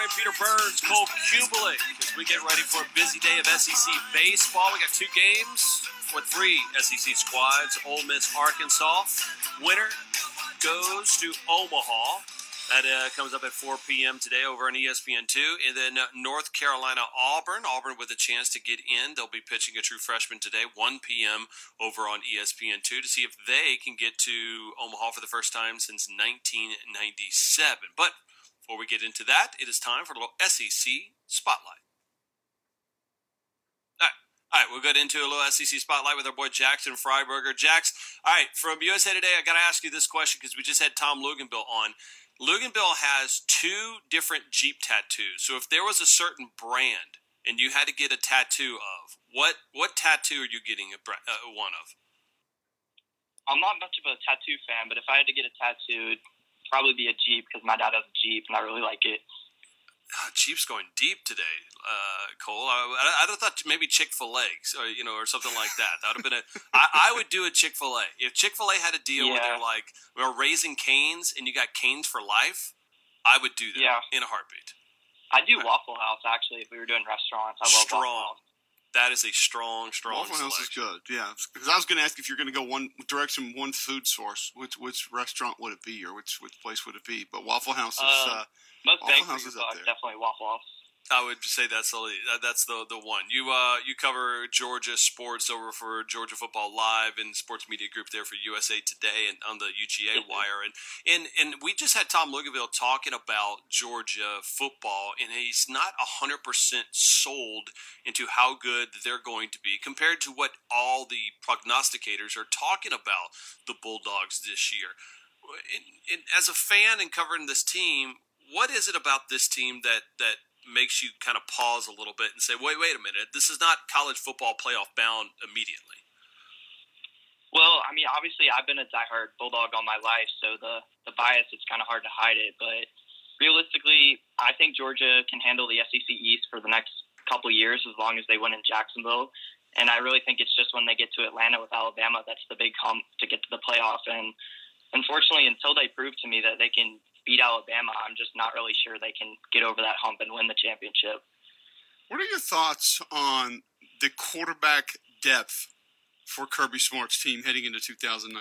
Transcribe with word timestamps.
morning. 0.00 0.16
Peter 0.16 0.32
Burns, 0.40 0.80
Cole 0.80 1.04
Cubelic, 1.28 1.76
as 2.00 2.16
we 2.16 2.24
get 2.24 2.40
ready 2.40 2.64
for 2.64 2.80
a 2.80 2.88
busy 2.94 3.18
day 3.20 3.36
of 3.38 3.44
SEC 3.44 3.92
baseball. 4.14 4.72
We 4.72 4.80
got 4.80 4.88
two 4.96 5.10
games 5.12 5.84
for 6.08 6.20
three 6.22 6.56
SEC 6.80 7.16
squads. 7.16 7.76
Ole 7.84 8.04
Miss, 8.08 8.32
Arkansas. 8.32 9.04
Winner 9.60 9.92
goes 10.64 11.20
to 11.20 11.32
Omaha. 11.50 12.24
That 12.72 12.86
uh, 12.86 13.10
comes 13.12 13.34
up 13.34 13.44
at 13.44 13.50
4 13.50 13.76
p.m. 13.86 14.18
today 14.22 14.46
over 14.48 14.64
on 14.64 14.74
ESPN2. 14.74 15.36
And 15.68 15.76
then 15.76 15.98
uh, 15.98 16.06
North 16.16 16.54
Carolina, 16.54 17.02
Auburn. 17.12 17.68
Auburn 17.68 17.96
with 17.98 18.10
a 18.10 18.16
chance 18.16 18.48
to 18.56 18.60
get 18.60 18.80
in. 18.80 19.12
They'll 19.16 19.28
be 19.28 19.44
pitching 19.44 19.76
a 19.76 19.82
true 19.82 19.98
freshman 19.98 20.40
today, 20.40 20.64
1 20.72 21.00
p.m. 21.04 21.44
over 21.76 22.08
on 22.08 22.20
ESPN2 22.24 23.02
to 23.02 23.08
see 23.08 23.28
if 23.28 23.36
they 23.44 23.76
can 23.76 23.96
get 23.98 24.16
to 24.24 24.72
Omaha 24.80 25.10
for 25.10 25.20
the 25.20 25.28
first 25.28 25.52
time 25.52 25.76
since 25.76 26.08
1997. 26.08 27.92
But 27.98 28.16
before 28.70 28.78
we 28.78 28.86
get 28.86 29.02
into 29.02 29.26
that, 29.26 29.58
it 29.58 29.66
is 29.66 29.82
time 29.82 30.06
for 30.06 30.14
a 30.14 30.22
little 30.22 30.38
SEC 30.38 30.86
Spotlight. 31.26 31.82
All 34.50 34.58
right, 34.58 34.66
we'll 34.66 34.82
get 34.82 34.98
into 34.98 35.18
a 35.22 35.30
little 35.30 35.46
SEC 35.46 35.78
spotlight 35.78 36.18
with 36.18 36.26
our 36.26 36.34
boy 36.34 36.50
Jackson 36.50 36.98
Fryburger. 36.98 37.54
Jax, 37.54 37.94
all 38.26 38.34
right, 38.34 38.50
from 38.50 38.82
USA 38.82 39.14
Today, 39.14 39.38
I 39.38 39.46
got 39.46 39.54
to 39.54 39.62
ask 39.62 39.86
you 39.86 39.94
this 39.94 40.10
question 40.10 40.42
because 40.42 40.58
we 40.58 40.66
just 40.66 40.82
had 40.82 40.98
Tom 40.98 41.22
Luginbill 41.22 41.62
on. 41.70 41.94
Luginbill 42.42 42.98
has 42.98 43.46
two 43.46 44.02
different 44.10 44.50
Jeep 44.50 44.82
tattoos. 44.82 45.46
So 45.46 45.54
if 45.54 45.70
there 45.70 45.86
was 45.86 46.02
a 46.02 46.06
certain 46.06 46.50
brand 46.58 47.22
and 47.46 47.62
you 47.62 47.70
had 47.70 47.86
to 47.86 47.94
get 47.94 48.10
a 48.10 48.18
tattoo 48.18 48.74
of, 48.74 49.14
what 49.30 49.54
what 49.70 49.94
tattoo 49.94 50.42
are 50.42 50.50
you 50.50 50.58
getting 50.58 50.90
a, 50.90 50.98
uh, 50.98 51.54
one 51.54 51.70
of? 51.78 51.94
I'm 53.46 53.62
not 53.62 53.78
much 53.78 54.02
of 54.02 54.10
a 54.10 54.18
tattoo 54.26 54.58
fan, 54.66 54.90
but 54.90 54.98
if 54.98 55.06
I 55.06 55.22
had 55.22 55.30
to 55.30 55.36
get 55.36 55.46
a 55.46 55.54
tattoo, 55.54 56.18
probably 56.70 56.94
be 56.94 57.10
a 57.10 57.16
Jeep 57.18 57.44
because 57.50 57.66
my 57.66 57.76
dad 57.76 57.92
has 57.92 58.06
a 58.06 58.16
Jeep 58.16 58.46
and 58.48 58.56
I 58.56 58.62
really 58.62 58.80
like 58.80 59.02
it. 59.02 59.20
Oh, 60.10 60.30
Jeep's 60.34 60.66
going 60.66 60.90
deep 60.98 61.22
today, 61.22 61.70
uh, 61.86 62.34
Cole. 62.42 62.66
I, 62.66 62.82
I, 62.98 63.30
I 63.30 63.36
thought 63.38 63.62
maybe 63.62 63.86
Chick 63.86 64.10
Fil 64.10 64.34
A, 64.34 64.50
or 64.74 64.90
you 64.90 65.06
know, 65.06 65.14
or 65.14 65.22
something 65.22 65.54
like 65.54 65.70
that. 65.78 66.02
That 66.02 66.10
would 66.10 66.18
have 66.18 66.26
been 66.26 66.42
a. 66.42 66.44
I, 66.74 67.10
I 67.10 67.14
would 67.14 67.30
do 67.30 67.46
a 67.46 67.50
Chick 67.50 67.78
Fil 67.78 67.94
A 67.94 68.10
if 68.18 68.34
Chick 68.34 68.58
Fil 68.58 68.74
A 68.74 68.78
had 68.82 68.98
a 68.98 69.02
deal 69.02 69.26
yeah. 69.26 69.38
where 69.38 69.42
they're 69.42 69.62
like 69.62 69.94
we're 70.18 70.34
raising 70.34 70.74
canes 70.74 71.30
and 71.30 71.46
you 71.46 71.54
got 71.54 71.78
Cane's 71.78 72.10
for 72.10 72.18
life. 72.18 72.74
I 73.22 73.38
would 73.38 73.54
do 73.54 73.70
that 73.70 73.78
yeah. 73.78 74.02
in 74.10 74.26
a 74.26 74.26
heartbeat. 74.26 74.74
I 75.30 75.46
do. 75.46 75.62
Waffle 75.62 75.94
House 75.94 76.26
actually. 76.26 76.66
If 76.66 76.74
we 76.74 76.82
were 76.82 76.90
doing 76.90 77.06
restaurants, 77.06 77.62
I 77.62 77.70
love 77.70 77.86
strong. 77.86 78.02
Waffle 78.02 78.34
House. 78.34 78.49
That 78.94 79.12
is 79.12 79.24
a 79.24 79.30
strong, 79.30 79.92
strong. 79.92 80.14
Waffle 80.14 80.36
House 80.36 80.58
is 80.58 80.68
good, 80.68 81.00
yeah. 81.08 81.30
Because 81.52 81.68
I 81.68 81.76
was 81.76 81.84
going 81.84 81.98
to 81.98 82.04
ask 82.04 82.18
if 82.18 82.28
you're 82.28 82.36
going 82.36 82.48
to 82.50 82.52
go 82.52 82.62
one 82.62 82.90
direction, 83.08 83.52
one 83.56 83.72
food 83.72 84.06
source. 84.06 84.50
Which 84.56 84.74
which 84.78 85.08
restaurant 85.12 85.56
would 85.60 85.72
it 85.72 85.82
be, 85.84 86.04
or 86.04 86.14
which 86.14 86.38
which 86.40 86.54
place 86.62 86.84
would 86.86 86.96
it 86.96 87.04
be? 87.04 87.26
But 87.30 87.44
Waffle 87.44 87.74
House 87.74 87.94
is. 87.94 88.02
Uh, 88.02 88.30
uh, 88.30 88.44
most 88.86 89.02
Waffle 89.02 89.24
House 89.26 89.46
is 89.46 89.56
up 89.56 89.66
there. 89.74 89.84
definitely 89.84 90.18
Waffle 90.18 90.46
House. 90.46 90.79
I 91.10 91.24
would 91.24 91.42
say 91.42 91.66
that's 91.66 91.90
the 91.90 92.06
that's 92.40 92.64
the 92.66 92.86
the 92.88 92.98
one. 92.98 93.24
You 93.30 93.50
uh 93.50 93.82
you 93.86 93.94
cover 93.98 94.46
Georgia 94.50 94.96
sports 94.96 95.50
over 95.50 95.72
for 95.72 96.04
Georgia 96.06 96.36
Football 96.36 96.74
Live 96.74 97.18
and 97.18 97.34
Sports 97.34 97.66
Media 97.68 97.88
Group 97.92 98.10
there 98.10 98.24
for 98.24 98.36
USA 98.36 98.78
Today 98.78 99.26
and 99.28 99.38
on 99.48 99.58
the 99.58 99.74
UGA 99.74 100.28
wire 100.28 100.62
and 100.62 100.72
and 101.06 101.28
and 101.40 101.62
we 101.62 101.74
just 101.74 101.96
had 101.96 102.08
Tom 102.08 102.32
Luginbill 102.32 102.70
talking 102.70 103.12
about 103.12 103.66
Georgia 103.68 104.38
football 104.42 105.12
and 105.20 105.32
he's 105.32 105.66
not 105.68 105.98
hundred 105.98 106.44
percent 106.44 106.86
sold 106.92 107.70
into 108.04 108.26
how 108.30 108.56
good 108.56 108.88
they're 109.04 109.22
going 109.22 109.48
to 109.50 109.58
be 109.58 109.78
compared 109.82 110.20
to 110.22 110.30
what 110.30 110.52
all 110.70 111.06
the 111.06 111.34
prognosticators 111.42 112.36
are 112.36 112.46
talking 112.46 112.92
about 112.92 113.34
the 113.66 113.74
Bulldogs 113.82 114.40
this 114.40 114.72
year. 114.72 114.94
And, 115.74 115.82
and 116.12 116.22
as 116.36 116.48
a 116.48 116.52
fan 116.52 117.00
and 117.00 117.10
covering 117.10 117.46
this 117.46 117.64
team, 117.64 118.14
what 118.52 118.70
is 118.70 118.88
it 118.88 118.94
about 118.94 119.28
this 119.30 119.48
team 119.48 119.80
that 119.82 120.02
that 120.18 120.36
makes 120.66 121.02
you 121.02 121.10
kind 121.20 121.36
of 121.36 121.44
pause 121.48 121.88
a 121.88 121.94
little 121.94 122.14
bit 122.16 122.32
and 122.32 122.40
say, 122.40 122.54
wait, 122.54 122.76
wait 122.78 122.96
a 122.96 123.02
minute, 123.02 123.32
this 123.32 123.48
is 123.48 123.60
not 123.60 123.90
college 123.90 124.18
football 124.18 124.54
playoff 124.54 124.92
bound 124.96 125.32
immediately. 125.40 126.00
Well, 127.50 127.82
I 127.82 127.90
mean, 127.90 128.06
obviously, 128.06 128.46
I've 128.46 128.66
been 128.66 128.78
a 128.78 128.86
diehard 128.94 129.34
Bulldog 129.34 129.74
all 129.74 129.82
my 129.82 129.98
life, 129.98 130.30
so 130.38 130.54
the 130.62 130.86
the 131.02 131.14
bias 131.18 131.50
it's 131.50 131.66
kind 131.66 131.82
of 131.82 131.90
hard 131.90 132.06
to 132.06 132.12
hide 132.12 132.38
it. 132.38 132.54
But 132.62 132.86
realistically, 133.42 134.22
I 134.38 134.54
think 134.54 134.78
Georgia 134.78 135.26
can 135.26 135.42
handle 135.42 135.66
the 135.66 135.82
SEC 135.82 136.08
East 136.14 136.46
for 136.46 136.62
the 136.62 136.70
next 136.70 136.94
couple 137.26 137.50
years 137.50 137.82
as 137.90 137.98
long 137.98 138.22
as 138.22 138.24
they 138.30 138.38
win 138.38 138.54
in 138.54 138.62
Jacksonville. 138.62 139.34
And 139.78 139.90
I 139.90 140.02
really 140.02 140.22
think 140.26 140.38
it's 140.38 140.54
just 140.54 140.74
when 140.74 140.86
they 140.86 140.98
get 140.98 141.14
to 141.14 141.26
Atlanta 141.26 141.62
with 141.62 141.70
Alabama 141.70 142.26
that's 142.26 142.42
the 142.50 142.58
big 142.58 142.74
hump 142.78 143.02
to 143.22 143.26
get 143.26 143.42
to 143.42 143.50
the 143.50 143.62
playoff. 143.62 144.02
And 144.06 144.34
unfortunately, 144.94 145.46
until 145.46 145.74
they 145.74 145.90
prove 145.90 146.14
to 146.22 146.30
me 146.30 146.42
that 146.42 146.58
they 146.58 146.70
can 146.70 146.98
beat 147.30 147.38
Alabama, 147.38 147.94
I'm 148.02 148.18
just 148.18 148.34
not 148.34 148.58
really 148.58 148.74
sure 148.74 148.98
they 148.98 149.14
can 149.14 149.38
get 149.54 149.62
over 149.62 149.78
that 149.78 149.94
hump 150.02 150.18
and 150.18 150.34
win 150.34 150.50
the 150.50 150.58
championship. 150.58 151.22
What 152.10 152.18
are 152.18 152.26
your 152.26 152.42
thoughts 152.42 152.98
on 153.14 153.62
the 154.02 154.10
quarterback 154.10 154.98
depth 155.22 155.70
for 156.26 156.50
Kirby 156.50 156.82
Smart's 156.82 157.22
team 157.22 157.46
heading 157.46 157.62
into 157.62 157.78
2019? 157.78 158.34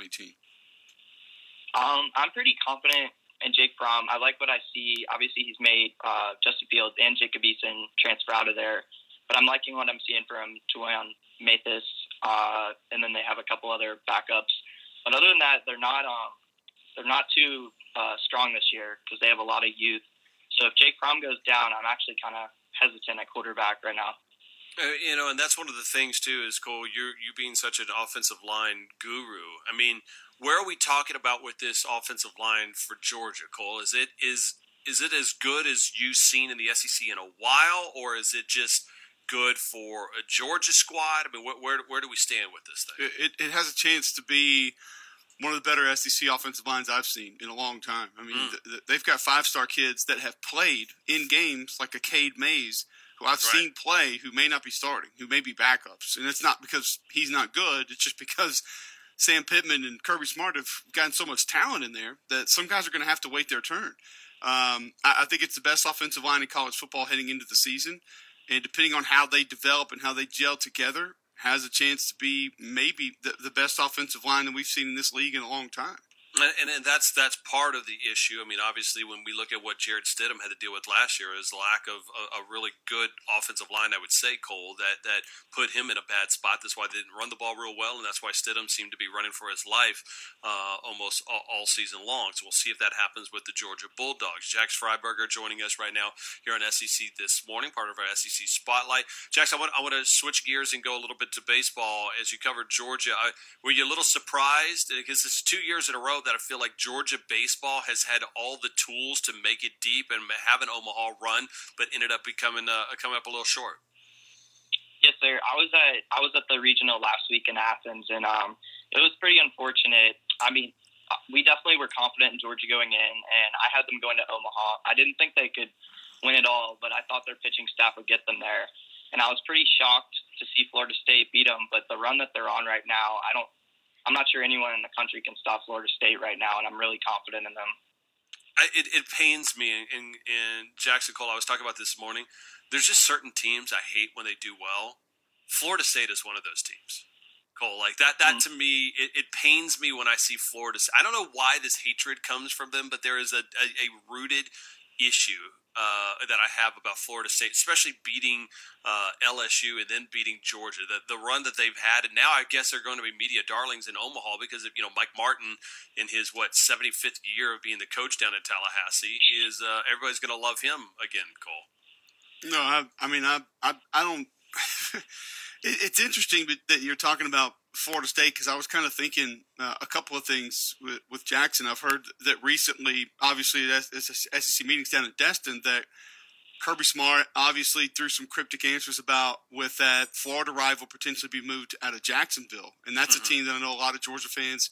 Um, 1.78 2.10
I'm 2.18 2.34
pretty 2.34 2.58
confident 2.66 3.14
in 3.46 3.54
Jake 3.54 3.78
Fromm. 3.78 4.10
I 4.10 4.18
like 4.18 4.42
what 4.42 4.50
I 4.50 4.58
see. 4.74 5.06
Obviously, 5.14 5.46
he's 5.46 5.62
made 5.62 5.94
uh, 6.02 6.34
Justin 6.42 6.66
Fields 6.74 6.98
and 6.98 7.14
Jacob 7.14 7.46
Eason 7.46 7.86
transfer 8.02 8.34
out 8.34 8.50
of 8.50 8.58
there, 8.58 8.90
but 9.30 9.38
I'm 9.38 9.46
liking 9.46 9.78
what 9.78 9.86
I'm 9.86 10.02
seeing 10.02 10.26
from 10.26 10.58
Julian 10.74 11.14
Mathis, 11.38 11.86
uh, 12.26 12.74
and 12.90 13.06
then 13.06 13.14
they 13.14 13.22
have 13.22 13.38
a 13.38 13.46
couple 13.46 13.70
other 13.70 14.02
backups. 14.10 14.50
But 15.06 15.14
other 15.14 15.30
than 15.30 15.40
that, 15.46 15.62
they're 15.70 15.78
not 15.78 16.10
um, 16.10 16.34
they're 17.00 17.08
not 17.08 17.32
too 17.32 17.72
uh, 17.96 18.20
strong 18.20 18.52
this 18.52 18.68
year 18.76 19.00
because 19.08 19.24
they 19.24 19.32
have 19.32 19.40
a 19.40 19.48
lot 19.48 19.64
of 19.64 19.72
youth. 19.72 20.04
So 20.60 20.68
if 20.68 20.76
Jake 20.76 21.00
Fromm 21.00 21.24
goes 21.24 21.40
down, 21.48 21.72
I'm 21.72 21.88
actually 21.88 22.20
kind 22.20 22.36
of 22.36 22.52
hesitant 22.76 23.24
at 23.24 23.32
quarterback 23.32 23.80
right 23.88 23.96
now. 23.96 24.20
Uh, 24.76 24.92
you 25.00 25.16
know, 25.16 25.32
and 25.32 25.40
that's 25.40 25.58
one 25.58 25.72
of 25.72 25.80
the 25.80 25.88
things 25.88 26.20
too 26.20 26.44
is 26.44 26.60
Cole. 26.60 26.84
You 26.84 27.16
you 27.24 27.32
being 27.36 27.56
such 27.56 27.80
an 27.80 27.88
offensive 27.96 28.44
line 28.44 28.92
guru. 29.00 29.64
I 29.72 29.76
mean, 29.76 30.04
where 30.40 30.60
are 30.60 30.68
we 30.68 30.76
talking 30.76 31.16
about 31.16 31.40
with 31.44 31.60
this 31.60 31.88
offensive 31.88 32.36
line 32.40 32.76
for 32.76 32.98
Georgia, 33.02 33.48
Cole? 33.56 33.80
Is 33.80 33.96
it 33.96 34.10
is 34.20 34.56
is 34.88 35.00
it 35.00 35.14
as 35.14 35.34
good 35.34 35.66
as 35.66 35.92
you've 35.96 36.20
seen 36.20 36.52
in 36.52 36.58
the 36.58 36.68
SEC 36.74 37.08
in 37.08 37.18
a 37.18 37.32
while, 37.40 37.92
or 37.96 38.16
is 38.16 38.36
it 38.36 38.48
just 38.48 38.86
good 39.28 39.58
for 39.58 40.10
a 40.18 40.24
Georgia 40.28 40.74
squad? 40.74 41.26
I 41.26 41.36
mean, 41.36 41.46
where 41.46 41.56
where, 41.60 41.80
where 41.88 42.02
do 42.02 42.10
we 42.10 42.16
stand 42.16 42.52
with 42.54 42.64
this 42.66 42.86
thing? 42.86 43.10
It, 43.20 43.32
it 43.40 43.52
has 43.52 43.72
a 43.72 43.76
chance 43.76 44.14
to 44.14 44.22
be 44.22 44.76
one 45.42 45.54
of 45.54 45.64
the 45.64 45.70
better 45.70 45.96
SEC 45.96 46.28
offensive 46.30 46.68
lines 46.68 46.90
I've 46.90 47.06
seen 47.06 47.38
in 47.42 47.50
a 47.50 47.56
long 47.56 47.80
time. 47.80 48.10
I 48.18 48.26
mean, 48.26 48.36
mm. 48.36 48.50
th- 48.50 48.64
th- 48.64 48.82
they've 48.88 49.04
got 49.04 49.20
five 49.20 49.46
star 49.46 49.66
kids 49.66 50.06
that 50.06 50.20
have 50.20 50.42
played 50.42 50.88
in 51.08 51.28
games 51.28 51.78
like 51.80 51.96
a 51.96 52.00
Cade 52.00 52.34
Mays, 52.38 52.86
who 53.20 53.26
I've 53.26 53.32
right. 53.32 53.40
seen 53.40 53.74
play, 53.74 54.18
who 54.24 54.32
may 54.32 54.48
not 54.48 54.64
be 54.64 54.72
starting, 54.72 55.12
who 55.18 55.28
may 55.28 55.40
be 55.40 55.54
backups. 55.54 56.18
And 56.18 56.26
it's 56.26 56.44
not 56.44 56.62
because 56.62 57.00
he's 57.12 57.32
not 57.32 57.54
good, 57.54 57.88
it's 57.90 58.04
just 58.04 58.20
because 58.20 58.64
Sam 59.18 59.44
Pittman 59.44 59.84
and 59.84 60.02
Kirby 60.04 60.26
Smart 60.26 60.56
have 60.56 60.70
gotten 60.94 61.12
so 61.12 61.26
much 61.26 61.48
talent 61.48 61.84
in 61.84 61.94
there 61.94 62.18
that 62.30 62.50
some 62.50 62.68
guys 62.68 62.88
are 62.88 62.92
going 62.92 63.04
to 63.04 63.10
have 63.10 63.22
to 63.22 63.30
wait 63.30 63.50
their 63.50 63.62
turn. 63.62 63.94
Um, 64.42 64.94
I, 65.04 65.22
I 65.22 65.26
think 65.30 65.44
it's 65.44 65.56
the 65.56 65.62
best 65.62 65.86
offensive 65.86 66.24
line 66.24 66.42
in 66.42 66.48
college 66.48 66.76
football 66.76 67.06
heading 67.06 67.30
into 67.30 67.46
the 67.50 67.56
season. 67.56 68.00
And 68.50 68.64
depending 68.64 68.94
on 68.94 69.04
how 69.04 69.28
they 69.28 69.44
develop 69.44 69.92
and 69.92 70.02
how 70.02 70.14
they 70.14 70.26
gel 70.26 70.58
together, 70.58 71.16
has 71.44 71.64
a 71.64 71.70
chance 71.70 72.10
to 72.10 72.16
be 72.20 72.52
maybe 72.60 73.14
the, 73.24 73.34
the 73.42 73.52
best 73.52 73.80
offensive 73.80 74.26
line 74.26 74.46
that 74.46 74.54
we've 74.54 74.66
seen 74.66 74.90
in 74.90 74.96
this 74.96 75.14
league 75.14 75.36
in 75.36 75.42
a 75.42 75.50
long 75.50 75.70
time. 75.70 75.98
And, 76.38 76.70
and, 76.70 76.86
that's 76.86 77.10
that's 77.10 77.42
part 77.42 77.74
of 77.74 77.90
the 77.90 77.98
issue. 78.06 78.38
I 78.38 78.46
mean, 78.46 78.62
obviously, 78.62 79.02
when 79.02 79.26
we 79.26 79.34
look 79.34 79.50
at 79.50 79.66
what 79.66 79.82
Jarrett 79.82 80.06
Stidham 80.06 80.46
had 80.46 80.54
to 80.54 80.62
deal 80.62 80.70
with 80.70 80.86
last 80.86 81.18
year, 81.18 81.34
is 81.34 81.50
lack 81.50 81.90
of 81.90 82.06
a, 82.14 82.38
a, 82.38 82.42
really 82.46 82.70
good 82.86 83.10
offensive 83.26 83.74
line. 83.74 83.98
I 83.98 84.02
would 84.02 84.14
say 84.14 84.38
Cole 84.38 84.78
that 84.78 85.02
that 85.10 85.26
put 85.50 85.74
him 85.74 85.90
in 85.90 85.98
a 85.98 86.06
bad 86.06 86.30
spot. 86.30 86.62
That's 86.62 86.78
why 86.78 86.86
they 86.86 87.02
didn't 87.02 87.18
run 87.18 87.34
the 87.34 87.42
ball 87.42 87.58
real 87.58 87.74
well, 87.74 87.98
and 87.98 88.06
that's 88.06 88.22
why 88.22 88.30
Stidham 88.30 88.70
seemed 88.70 88.94
to 88.94 89.02
be 89.02 89.10
running 89.10 89.34
for 89.34 89.50
his 89.50 89.66
life 89.66 90.06
uh, 90.46 90.78
almost 90.86 91.26
all, 91.26 91.42
all, 91.50 91.66
season 91.66 92.06
long. 92.06 92.38
So 92.38 92.46
we'll 92.46 92.54
see 92.54 92.70
if 92.70 92.78
that 92.78 92.94
happens 92.94 93.34
with 93.34 93.50
the 93.50 93.58
Georgia 93.58 93.90
Bulldogs. 93.98 94.46
Jax 94.46 94.78
Fryburger 94.78 95.26
joining 95.26 95.66
us 95.66 95.82
right 95.82 95.94
now 95.94 96.14
here 96.46 96.54
on 96.54 96.62
SEC 96.70 97.18
this 97.18 97.42
morning, 97.50 97.74
part 97.74 97.90
of 97.90 97.98
our 97.98 98.06
SEC 98.14 98.46
spotlight. 98.46 99.10
Jax, 99.34 99.50
I 99.50 99.58
want 99.58 99.74
I 99.74 99.82
want 99.82 99.98
to 99.98 100.06
switch 100.06 100.46
gears 100.46 100.78
and 100.78 100.86
go 100.86 100.94
a 100.94 101.02
little 101.02 101.18
bit 101.18 101.34
to 101.34 101.42
baseball 101.42 102.14
as 102.22 102.30
you 102.30 102.38
covered 102.38 102.70
Georgia. 102.70 103.18
I, 103.18 103.34
were 103.66 103.74
you 103.74 103.82
a 103.82 103.90
little 103.90 104.06
surprised 104.06 104.94
because 104.94 105.26
it's 105.26 105.42
two 105.42 105.66
years 105.66 105.90
in 105.90 105.98
a 105.98 106.00
row 106.00 106.19
that 106.26 106.36
I 106.36 106.42
feel 106.42 106.60
like 106.60 106.78
Georgia 106.78 107.18
baseball 107.18 107.82
has 107.88 108.04
had 108.04 108.24
all 108.36 108.58
the 108.62 108.74
tools 108.76 109.22
to 109.28 109.34
make 109.34 109.64
it 109.64 109.80
deep 109.82 110.08
and 110.12 110.24
have 110.46 110.62
an 110.62 110.70
Omaha 110.70 111.20
run, 111.22 111.48
but 111.78 111.88
ended 111.94 112.12
up 112.12 112.24
becoming 112.24 112.68
uh, 112.70 112.90
coming 113.02 113.18
up 113.18 113.26
a 113.26 113.32
little 113.32 113.48
short. 113.48 113.84
Yes, 115.00 115.16
sir. 115.24 115.40
I 115.40 115.56
was 115.56 115.72
at 115.72 116.04
I 116.12 116.20
was 116.20 116.36
at 116.36 116.44
the 116.52 116.60
regional 116.60 117.00
last 117.00 117.32
week 117.32 117.48
in 117.48 117.56
Athens, 117.56 118.08
and 118.12 118.28
um, 118.28 118.60
it 118.92 119.00
was 119.00 119.16
pretty 119.24 119.40
unfortunate. 119.40 120.20
I 120.44 120.52
mean, 120.52 120.76
uh, 121.08 121.20
we 121.32 121.42
definitely 121.42 121.80
were 121.80 121.90
confident 121.92 122.36
in 122.36 122.40
Georgia 122.40 122.68
going 122.68 122.92
in, 122.92 123.16
and 123.16 123.52
I 123.56 123.72
had 123.72 123.88
them 123.88 124.04
going 124.04 124.20
to 124.20 124.28
Omaha. 124.28 124.84
I 124.84 124.94
didn't 124.94 125.16
think 125.16 125.40
they 125.40 125.50
could 125.50 125.72
win 126.24 126.36
it 126.36 126.44
all, 126.44 126.78
but 126.84 126.92
I 126.92 127.02
thought 127.08 127.24
their 127.24 127.40
pitching 127.40 127.66
staff 127.72 127.96
would 127.96 128.12
get 128.12 128.28
them 128.28 128.44
there. 128.44 128.68
And 129.10 129.24
I 129.24 129.32
was 129.32 129.42
pretty 129.48 129.66
shocked 129.66 130.14
to 130.38 130.46
see 130.54 130.70
Florida 130.70 130.94
State 131.02 131.34
beat 131.34 131.50
them. 131.50 131.66
But 131.74 131.90
the 131.90 131.98
run 131.98 132.22
that 132.22 132.30
they're 132.36 132.52
on 132.52 132.70
right 132.70 132.86
now, 132.86 133.18
I 133.26 133.34
don't 133.34 133.50
I'm 134.08 134.14
not 134.14 134.26
sure 134.32 134.44
anyone 134.44 134.74
in 134.74 134.82
the 134.82 134.94
country 134.96 135.22
can 135.22 135.36
stop 135.36 135.66
Florida 135.66 135.90
State 135.92 136.22
right 136.22 136.40
now, 136.40 136.60
and 136.60 136.66
I'm 136.68 136.80
really 136.80 137.00
confident 137.00 137.48
in 137.48 137.54
them. 137.54 137.72
I, 138.58 138.68
it, 138.76 138.88
it 138.92 139.06
pains 139.08 139.56
me. 139.58 139.72
And, 139.72 140.20
and 140.28 140.76
Jackson 140.78 141.16
Cole, 141.16 141.32
I 141.32 141.36
was 141.36 141.46
talking 141.46 141.66
about 141.66 141.78
this 141.78 141.96
morning. 142.00 142.26
There's 142.72 142.86
just 142.86 143.06
certain 143.06 143.32
teams 143.36 143.72
I 143.72 143.84
hate 143.84 144.12
when 144.14 144.26
they 144.26 144.36
do 144.40 144.56
well. 144.60 145.00
Florida 145.48 145.84
State 145.84 146.10
is 146.10 146.26
one 146.26 146.36
of 146.36 146.44
those 146.44 146.62
teams. 146.62 147.06
Cole, 147.60 147.80
like 147.80 147.98
that. 147.98 148.20
That 148.20 148.36
mm. 148.36 148.44
to 148.46 148.50
me, 148.56 148.94
it, 148.96 149.12
it, 149.16 149.26
pains 149.32 149.82
me 149.82 149.92
when 149.92 150.08
I 150.08 150.16
see 150.16 150.36
Florida. 150.36 150.80
I 150.98 151.04
don't 151.04 151.12
know 151.12 151.28
why 151.34 151.58
this 151.62 151.84
hatred 151.84 152.24
comes 152.24 152.52
from 152.52 152.72
them, 152.72 152.88
but 152.90 153.04
there 153.04 153.20
is 153.20 153.34
a, 153.34 153.44
a, 153.44 153.68
a 153.84 153.88
rooted 154.08 154.46
issue 155.00 155.56
uh, 155.80 156.20
that 156.28 156.44
I 156.44 156.52
have 156.60 156.74
about 156.76 156.98
Florida 156.98 157.30
State, 157.30 157.56
especially 157.56 157.94
beating 158.04 158.48
uh, 158.84 159.16
LSU 159.24 159.80
and 159.80 159.88
then 159.88 160.12
beating 160.12 160.44
Georgia. 160.44 160.84
The, 160.84 161.00
the 161.08 161.20
run 161.20 161.44
that 161.44 161.56
they've 161.56 161.78
had, 161.80 162.04
and 162.04 162.14
now 162.14 162.36
I 162.36 162.44
guess 162.50 162.72
they're 162.72 162.84
going 162.84 162.98
to 162.98 163.08
be 163.08 163.16
media 163.16 163.42
darlings 163.48 163.88
in 163.88 163.96
Omaha 163.96 164.38
because 164.42 164.66
of 164.66 164.76
you 164.76 164.84
know 164.84 164.92
Mike 164.96 165.16
Martin 165.16 165.56
in 165.96 166.12
his 166.12 166.32
what 166.34 166.52
75th 166.52 167.24
year 167.24 167.56
of 167.56 167.62
being 167.62 167.80
the 167.80 167.88
coach 167.88 168.20
down 168.20 168.36
in 168.36 168.44
Tallahassee 168.44 169.24
is 169.24 169.64
uh, 169.64 169.88
everybody's 169.88 170.20
going 170.20 170.36
to 170.36 170.42
love 170.42 170.60
him 170.62 170.92
again. 171.00 171.32
Cole. 171.40 171.70
No, 172.52 172.60
I, 172.60 172.84
I 173.00 173.08
mean 173.08 173.24
I 173.24 173.40
I, 173.64 173.76
I 173.94 174.04
don't. 174.04 174.28
it's 175.64 176.00
interesting 176.00 176.48
that 176.68 176.82
you're 176.82 177.00
talking 177.00 177.28
about 177.28 177.54
Florida 177.80 178.08
State 178.08 178.34
because 178.34 178.48
I 178.48 178.56
was 178.56 178.68
kind 178.68 178.86
of 178.86 178.94
thinking 178.94 179.44
uh, 179.60 179.76
a 179.82 179.86
couple 179.86 180.18
of 180.18 180.26
things 180.26 180.76
with, 180.82 181.00
with, 181.10 181.26
Jackson. 181.26 181.66
I've 181.66 181.80
heard 181.80 182.02
that 182.26 182.44
recently, 182.44 183.08
obviously, 183.22 183.62
it's 183.62 184.28
SEC 184.32 184.68
meetings 184.68 184.90
down 184.90 185.06
in 185.06 185.14
Destin 185.18 185.62
that 185.64 185.86
Kirby 186.62 186.84
Smart 186.84 187.28
obviously 187.36 187.88
threw 187.88 188.10
some 188.10 188.28
cryptic 188.28 188.66
answers 188.66 189.00
about 189.00 189.38
with 189.52 189.78
that 189.78 190.10
Florida 190.14 190.52
rival 190.52 190.88
potentially 190.88 191.30
be 191.32 191.46
moved 191.46 191.76
out 191.82 191.94
of 191.94 192.02
Jacksonville, 192.02 192.74
and 192.86 192.98
that's 192.98 193.16
mm-hmm. 193.16 193.24
a 193.24 193.28
team 193.28 193.46
that 193.46 193.56
I 193.56 193.60
know 193.60 193.74
a 193.74 193.80
lot 193.80 193.96
of 193.96 194.02
Georgia 194.02 194.28
fans 194.28 194.70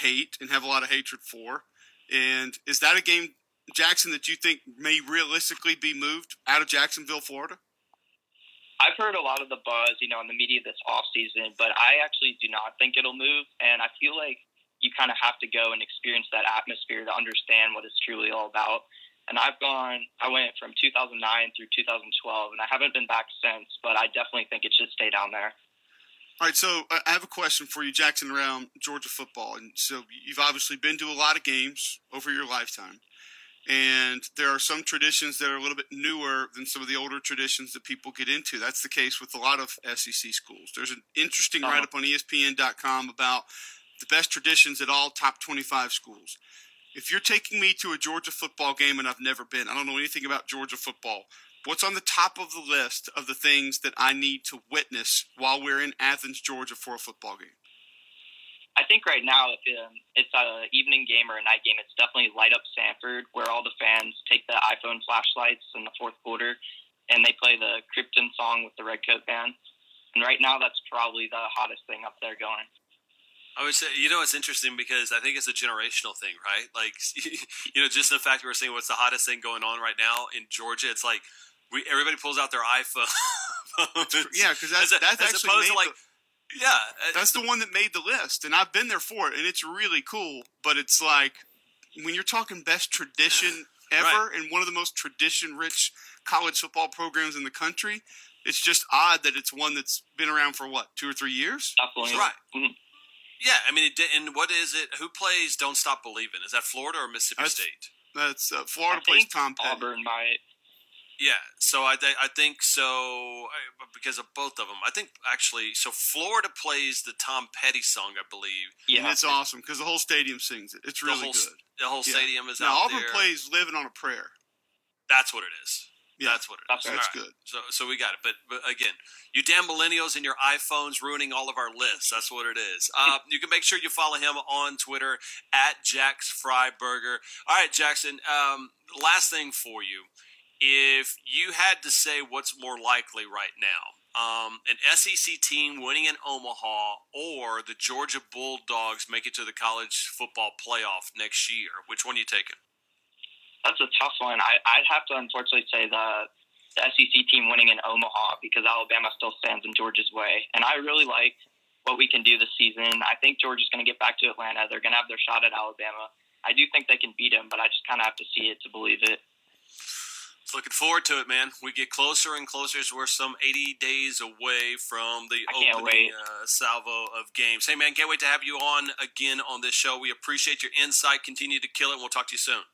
hate 0.00 0.36
and 0.40 0.50
have 0.50 0.62
a 0.62 0.68
lot 0.68 0.82
of 0.82 0.90
hatred 0.90 1.22
for. 1.22 1.64
And 2.12 2.54
is 2.66 2.80
that 2.80 2.98
a 2.98 3.02
game, 3.02 3.30
Jackson, 3.74 4.12
that 4.12 4.28
you 4.28 4.36
think 4.36 4.60
may 4.76 4.98
realistically 5.00 5.74
be 5.74 5.98
moved 5.98 6.36
out 6.46 6.62
of 6.62 6.68
Jacksonville, 6.68 7.20
Florida? 7.20 7.58
I've 8.82 8.98
heard 8.98 9.14
a 9.14 9.22
lot 9.22 9.38
of 9.38 9.46
the 9.46 9.62
buzz, 9.62 9.94
you 10.02 10.10
know, 10.10 10.18
in 10.18 10.26
the 10.26 10.34
media 10.34 10.58
this 10.66 10.78
off 10.90 11.06
season, 11.14 11.54
but 11.54 11.70
I 11.78 12.02
actually 12.02 12.34
do 12.42 12.50
not 12.50 12.74
think 12.82 12.98
it'll 12.98 13.14
move. 13.14 13.46
And 13.62 13.78
I 13.78 13.86
feel 14.02 14.18
like 14.18 14.42
you 14.82 14.90
kind 14.98 15.14
of 15.14 15.16
have 15.22 15.38
to 15.38 15.46
go 15.46 15.70
and 15.70 15.78
experience 15.78 16.26
that 16.34 16.42
atmosphere 16.42 17.06
to 17.06 17.14
understand 17.14 17.78
what 17.78 17.86
it's 17.86 17.94
truly 18.02 18.34
all 18.34 18.50
about. 18.50 18.90
And 19.30 19.38
I've 19.38 19.54
gone, 19.62 20.02
I 20.18 20.26
went 20.26 20.58
from 20.58 20.74
2009 20.74 21.14
through 21.54 21.70
2012, 21.70 22.02
and 22.50 22.58
I 22.58 22.66
haven't 22.66 22.90
been 22.90 23.06
back 23.06 23.30
since, 23.38 23.70
but 23.78 23.94
I 23.94 24.10
definitely 24.10 24.50
think 24.50 24.66
it 24.66 24.74
should 24.74 24.90
stay 24.90 25.14
down 25.14 25.30
there. 25.30 25.54
All 26.42 26.50
right, 26.50 26.58
so 26.58 26.82
uh, 26.90 26.98
I 27.06 27.14
have 27.14 27.22
a 27.22 27.30
question 27.30 27.70
for 27.70 27.86
you, 27.86 27.92
Jackson, 27.94 28.34
around 28.34 28.74
Georgia 28.82 29.08
football. 29.08 29.54
And 29.54 29.70
so 29.78 30.02
you've 30.26 30.42
obviously 30.42 30.74
been 30.74 30.98
to 30.98 31.06
a 31.06 31.14
lot 31.14 31.36
of 31.36 31.44
games 31.46 32.00
over 32.12 32.32
your 32.32 32.46
lifetime. 32.46 32.98
And 33.68 34.22
there 34.36 34.48
are 34.48 34.58
some 34.58 34.82
traditions 34.82 35.38
that 35.38 35.48
are 35.48 35.56
a 35.56 35.60
little 35.60 35.76
bit 35.76 35.86
newer 35.92 36.46
than 36.54 36.66
some 36.66 36.82
of 36.82 36.88
the 36.88 36.96
older 36.96 37.20
traditions 37.20 37.72
that 37.72 37.84
people 37.84 38.10
get 38.10 38.28
into. 38.28 38.58
That's 38.58 38.82
the 38.82 38.88
case 38.88 39.20
with 39.20 39.34
a 39.34 39.38
lot 39.38 39.60
of 39.60 39.76
SEC 39.84 40.32
schools. 40.32 40.72
There's 40.74 40.90
an 40.90 41.02
interesting 41.16 41.62
uh-huh. 41.62 41.72
write 41.72 41.82
up 41.84 41.94
on 41.94 42.02
ESPN.com 42.02 43.08
about 43.08 43.44
the 44.00 44.06
best 44.14 44.32
traditions 44.32 44.80
at 44.80 44.88
all 44.88 45.10
top 45.10 45.40
25 45.40 45.92
schools. 45.92 46.38
If 46.94 47.10
you're 47.10 47.20
taking 47.20 47.60
me 47.60 47.72
to 47.80 47.92
a 47.92 47.98
Georgia 47.98 48.32
football 48.32 48.74
game 48.74 48.98
and 48.98 49.06
I've 49.06 49.20
never 49.20 49.44
been, 49.44 49.68
I 49.68 49.74
don't 49.74 49.86
know 49.86 49.96
anything 49.96 50.26
about 50.26 50.48
Georgia 50.48 50.76
football, 50.76 51.24
what's 51.64 51.84
on 51.84 51.94
the 51.94 52.00
top 52.00 52.38
of 52.38 52.52
the 52.52 52.64
list 52.68 53.08
of 53.16 53.26
the 53.26 53.34
things 53.34 53.78
that 53.80 53.94
I 53.96 54.12
need 54.12 54.44
to 54.46 54.58
witness 54.70 55.24
while 55.38 55.62
we're 55.62 55.80
in 55.80 55.94
Athens, 56.00 56.40
Georgia 56.40 56.74
for 56.74 56.96
a 56.96 56.98
football 56.98 57.36
game? 57.38 57.48
I 58.76 58.88
think 58.88 59.04
right 59.04 59.20
now, 59.20 59.52
if 59.52 59.60
um, 59.76 59.92
it's 60.16 60.32
an 60.32 60.64
evening 60.72 61.04
game 61.04 61.28
or 61.28 61.36
a 61.36 61.44
night 61.44 61.60
game, 61.60 61.76
it's 61.76 61.92
definitely 62.00 62.32
light 62.32 62.56
up 62.56 62.64
Sanford, 62.72 63.28
where 63.36 63.48
all 63.52 63.60
the 63.60 63.74
fans 63.76 64.16
take 64.24 64.48
the 64.48 64.56
iPhone 64.64 65.04
flashlights 65.04 65.64
in 65.76 65.84
the 65.84 65.92
fourth 66.00 66.16
quarter, 66.24 66.56
and 67.12 67.20
they 67.20 67.36
play 67.36 67.60
the 67.60 67.84
Krypton 67.92 68.32
song 68.32 68.64
with 68.64 68.72
the 68.80 68.84
Redcoat 68.84 69.28
band. 69.28 69.52
And 70.16 70.24
right 70.24 70.40
now, 70.40 70.56
that's 70.56 70.80
probably 70.88 71.28
the 71.28 71.40
hottest 71.52 71.84
thing 71.84 72.04
up 72.08 72.16
there 72.24 72.36
going. 72.36 72.64
I 73.56 73.64
would 73.64 73.76
say, 73.76 73.92
you 74.00 74.08
know, 74.08 74.24
it's 74.24 74.32
interesting 74.32 74.76
because 74.76 75.12
I 75.12 75.20
think 75.20 75.36
it's 75.36 75.48
a 75.48 75.52
generational 75.52 76.16
thing, 76.16 76.32
right? 76.40 76.72
Like, 76.72 76.96
you 77.76 77.84
know, 77.84 77.88
just 77.88 78.08
the 78.08 78.18
fact 78.18 78.44
we're 78.44 78.56
saying 78.56 78.72
what's 78.72 78.88
the 78.88 78.96
hottest 78.96 79.28
thing 79.28 79.40
going 79.44 79.62
on 79.62 79.80
right 79.80 79.96
now 80.00 80.32
in 80.32 80.48
Georgia, 80.48 80.88
it's 80.88 81.04
like 81.04 81.20
we 81.68 81.84
everybody 81.90 82.16
pulls 82.16 82.38
out 82.38 82.50
their 82.50 82.64
iPhone. 82.64 83.08
yeah, 84.32 84.56
because 84.56 84.72
that's, 84.72 84.96
that's 84.96 85.20
as 85.20 85.28
actually 85.28 85.50
opposed 85.52 85.68
to 85.68 85.74
like. 85.76 85.88
The- 85.88 86.11
yeah, 86.60 86.68
uh, 86.68 87.12
that's 87.14 87.32
the 87.32 87.42
one 87.42 87.58
that 87.60 87.72
made 87.72 87.90
the 87.92 88.02
list, 88.04 88.44
and 88.44 88.54
I've 88.54 88.72
been 88.72 88.88
there 88.88 89.00
for 89.00 89.28
it, 89.28 89.34
and 89.34 89.46
it's 89.46 89.64
really 89.64 90.02
cool. 90.02 90.42
But 90.62 90.76
it's 90.76 91.00
like 91.00 91.34
when 92.02 92.14
you're 92.14 92.24
talking 92.24 92.62
best 92.62 92.90
tradition 92.90 93.66
ever, 93.92 94.04
right. 94.04 94.30
and 94.34 94.50
one 94.50 94.60
of 94.60 94.66
the 94.66 94.72
most 94.72 94.96
tradition-rich 94.96 95.92
college 96.24 96.60
football 96.60 96.88
programs 96.88 97.36
in 97.36 97.44
the 97.44 97.50
country, 97.50 98.02
it's 98.44 98.62
just 98.62 98.84
odd 98.92 99.22
that 99.22 99.36
it's 99.36 99.52
one 99.52 99.74
that's 99.74 100.02
been 100.16 100.28
around 100.28 100.56
for 100.56 100.68
what 100.68 100.88
two 100.96 101.08
or 101.08 101.12
three 101.12 101.32
years. 101.32 101.74
Definitely, 101.78 102.18
right. 102.18 102.32
Mm-hmm. 102.54 102.72
Yeah, 103.44 103.58
I 103.68 103.72
mean, 103.72 103.90
it, 103.90 104.00
and 104.16 104.34
what 104.34 104.50
is 104.50 104.74
it? 104.74 104.98
Who 104.98 105.08
plays 105.08 105.56
"Don't 105.56 105.76
Stop 105.76 106.02
Believing"? 106.02 106.40
Is 106.44 106.52
that 106.52 106.62
Florida 106.62 106.98
or 106.98 107.08
Mississippi 107.08 107.42
that's, 107.42 107.54
State? 107.54 107.90
That's 108.14 108.52
uh, 108.52 108.64
Florida 108.66 109.02
plays 109.06 109.26
Tom 109.26 109.54
Petty. 109.54 109.74
Auburn 109.74 110.04
might. 110.04 110.38
Yeah, 111.22 111.38
so 111.60 111.84
I, 111.84 111.94
th- 111.94 112.16
I 112.20 112.26
think 112.34 112.62
so 112.62 113.46
because 113.94 114.18
of 114.18 114.24
both 114.34 114.58
of 114.58 114.66
them. 114.66 114.82
I 114.84 114.90
think 114.90 115.10
actually, 115.32 115.70
so 115.74 115.92
Florida 115.92 116.48
plays 116.50 117.02
the 117.06 117.12
Tom 117.16 117.46
Petty 117.54 117.80
song, 117.80 118.14
I 118.18 118.26
believe. 118.28 118.74
Yeah, 118.88 119.06
and 119.06 119.12
it's 119.12 119.22
awesome 119.22 119.60
because 119.60 119.78
the 119.78 119.84
whole 119.84 120.00
stadium 120.00 120.40
sings 120.40 120.74
it. 120.74 120.80
It's 120.82 121.00
really 121.00 121.18
the 121.18 121.24
whole, 121.24 121.32
good. 121.32 121.58
The 121.78 121.86
whole 121.86 122.02
yeah. 122.04 122.18
stadium 122.18 122.48
is 122.48 122.58
now, 122.58 122.72
out 122.72 122.86
Auburn 122.86 123.06
there. 123.06 123.14
plays 123.14 123.48
"Living 123.52 123.76
on 123.76 123.86
a 123.86 123.94
Prayer." 123.94 124.34
That's 125.08 125.32
what 125.32 125.44
it 125.44 125.54
is. 125.62 125.86
Yeah, 126.18 126.30
that's 126.30 126.50
what 126.50 126.58
it 126.58 126.74
is. 126.74 126.82
That's 126.90 127.14
right. 127.14 127.22
good. 127.22 127.32
So, 127.44 127.58
so 127.70 127.86
we 127.86 127.96
got 127.96 128.14
it. 128.14 128.20
But, 128.22 128.34
but 128.48 128.60
again, 128.68 128.94
you 129.34 129.42
damn 129.42 129.64
millennials 129.64 130.14
and 130.14 130.24
your 130.24 130.36
iPhones 130.42 131.02
ruining 131.02 131.32
all 131.32 131.48
of 131.48 131.56
our 131.56 131.70
lists. 131.70 132.10
That's 132.10 132.30
what 132.30 132.46
it 132.46 132.58
is. 132.58 132.90
Uh, 132.98 133.18
you 133.30 133.38
can 133.38 133.50
make 133.50 133.62
sure 133.62 133.78
you 133.82 133.90
follow 133.90 134.18
him 134.18 134.36
on 134.50 134.76
Twitter 134.76 135.18
at 135.52 135.82
Jax 135.84 136.30
Fryburger. 136.30 137.18
All 137.48 137.56
right, 137.56 137.72
Jackson. 137.72 138.18
Um, 138.26 138.70
last 139.02 139.30
thing 139.30 139.50
for 139.50 139.82
you 139.82 140.04
if 141.02 141.18
you 141.26 141.50
had 141.50 141.82
to 141.82 141.90
say 141.90 142.22
what's 142.22 142.54
more 142.54 142.78
likely 142.78 143.26
right 143.26 143.58
now, 143.58 143.98
um, 144.14 144.62
an 144.70 144.78
SEC 144.94 145.42
team 145.42 145.82
winning 145.82 146.06
in 146.06 146.14
Omaha 146.22 147.02
or 147.10 147.58
the 147.66 147.74
Georgia 147.74 148.22
Bulldogs 148.22 149.10
make 149.10 149.26
it 149.26 149.34
to 149.34 149.44
the 149.44 149.52
college 149.52 150.14
football 150.14 150.54
playoff 150.62 151.10
next 151.18 151.50
year, 151.50 151.82
which 151.90 152.06
one 152.06 152.14
are 152.14 152.22
you 152.22 152.28
taking? 152.28 152.54
That's 153.66 153.82
a 153.82 153.90
tough 153.98 154.14
one. 154.22 154.38
I, 154.38 154.62
would 154.78 154.90
have 154.94 155.02
to 155.10 155.18
unfortunately 155.18 155.66
say 155.74 155.90
the, 155.90 156.30
the 156.78 156.86
SEC 156.94 157.14
team 157.26 157.50
winning 157.50 157.74
in 157.74 157.82
Omaha 157.82 158.38
because 158.38 158.62
Alabama 158.62 159.10
still 159.18 159.34
stands 159.42 159.66
in 159.66 159.74
Georgia's 159.74 160.10
way. 160.14 160.46
And 160.54 160.62
I 160.62 160.78
really 160.78 161.06
like 161.06 161.34
what 161.82 161.98
we 161.98 162.06
can 162.06 162.22
do 162.22 162.38
this 162.38 162.50
season. 162.54 163.02
I 163.02 163.18
think 163.18 163.42
Georgia's 163.42 163.70
going 163.74 163.82
to 163.82 163.88
get 163.88 163.98
back 163.98 164.22
to 164.22 164.30
Atlanta. 164.30 164.70
They're 164.70 164.82
going 164.82 164.94
to 164.94 165.02
have 165.02 165.10
their 165.10 165.18
shot 165.18 165.42
at 165.42 165.50
Alabama. 165.50 166.14
I 166.46 166.54
do 166.54 166.62
think 166.70 166.86
they 166.86 166.98
can 166.98 167.10
beat 167.18 167.34
them, 167.34 167.50
but 167.50 167.58
I 167.58 167.66
just 167.66 167.82
kind 167.90 167.98
of 167.98 168.06
have 168.06 168.18
to 168.22 168.26
see 168.30 168.54
it 168.54 168.62
to 168.62 168.70
believe 168.70 169.02
it. 169.02 169.18
Looking 170.54 170.72
forward 170.72 171.04
to 171.06 171.20
it, 171.20 171.28
man. 171.28 171.50
We 171.62 171.72
get 171.72 171.90
closer 171.90 172.36
and 172.36 172.46
closer. 172.46 172.78
we're 172.94 173.06
some 173.06 173.34
80 173.42 173.76
days 173.80 174.20
away 174.20 174.76
from 174.78 175.28
the 175.30 175.40
opening 175.48 176.10
uh, 176.12 176.44
salvo 176.44 177.06
of 177.18 177.32
games. 177.34 177.66
Hey, 177.66 177.74
man, 177.74 177.94
can't 177.94 178.08
wait 178.08 178.20
to 178.20 178.26
have 178.26 178.44
you 178.44 178.56
on 178.56 178.90
again 179.02 179.40
on 179.40 179.62
this 179.62 179.74
show. 179.74 179.98
We 179.98 180.10
appreciate 180.10 180.62
your 180.62 180.72
insight. 180.82 181.22
Continue 181.24 181.60
to 181.60 181.68
kill 181.68 181.90
it, 181.90 181.94
and 181.94 182.00
we'll 182.00 182.10
talk 182.10 182.28
to 182.28 182.34
you 182.34 182.38
soon. 182.38 182.64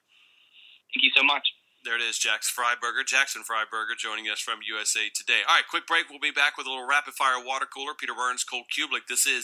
Thank 0.93 1.05
you 1.05 1.11
so 1.15 1.23
much. 1.23 1.47
There 1.85 1.95
it 1.95 2.03
is, 2.03 2.19
Jax 2.19 2.51
Fryburger, 2.51 3.07
Jackson 3.07 3.43
Fryburger, 3.47 3.97
joining 3.97 4.29
us 4.29 4.41
from 4.41 4.59
USA 4.67 5.09
Today. 5.15 5.47
All 5.49 5.55
right, 5.55 5.65
quick 5.71 5.87
break. 5.87 6.11
We'll 6.11 6.19
be 6.19 6.33
back 6.35 6.59
with 6.59 6.67
a 6.67 6.71
little 6.71 6.87
rapid 6.87 7.15
fire 7.15 7.39
water 7.39 7.67
cooler. 7.67 7.95
Peter 7.95 8.15
Burns, 8.15 8.43
Cole 8.43 8.67
Cubelic. 8.67 9.07
This 9.09 9.27
is 9.27 9.37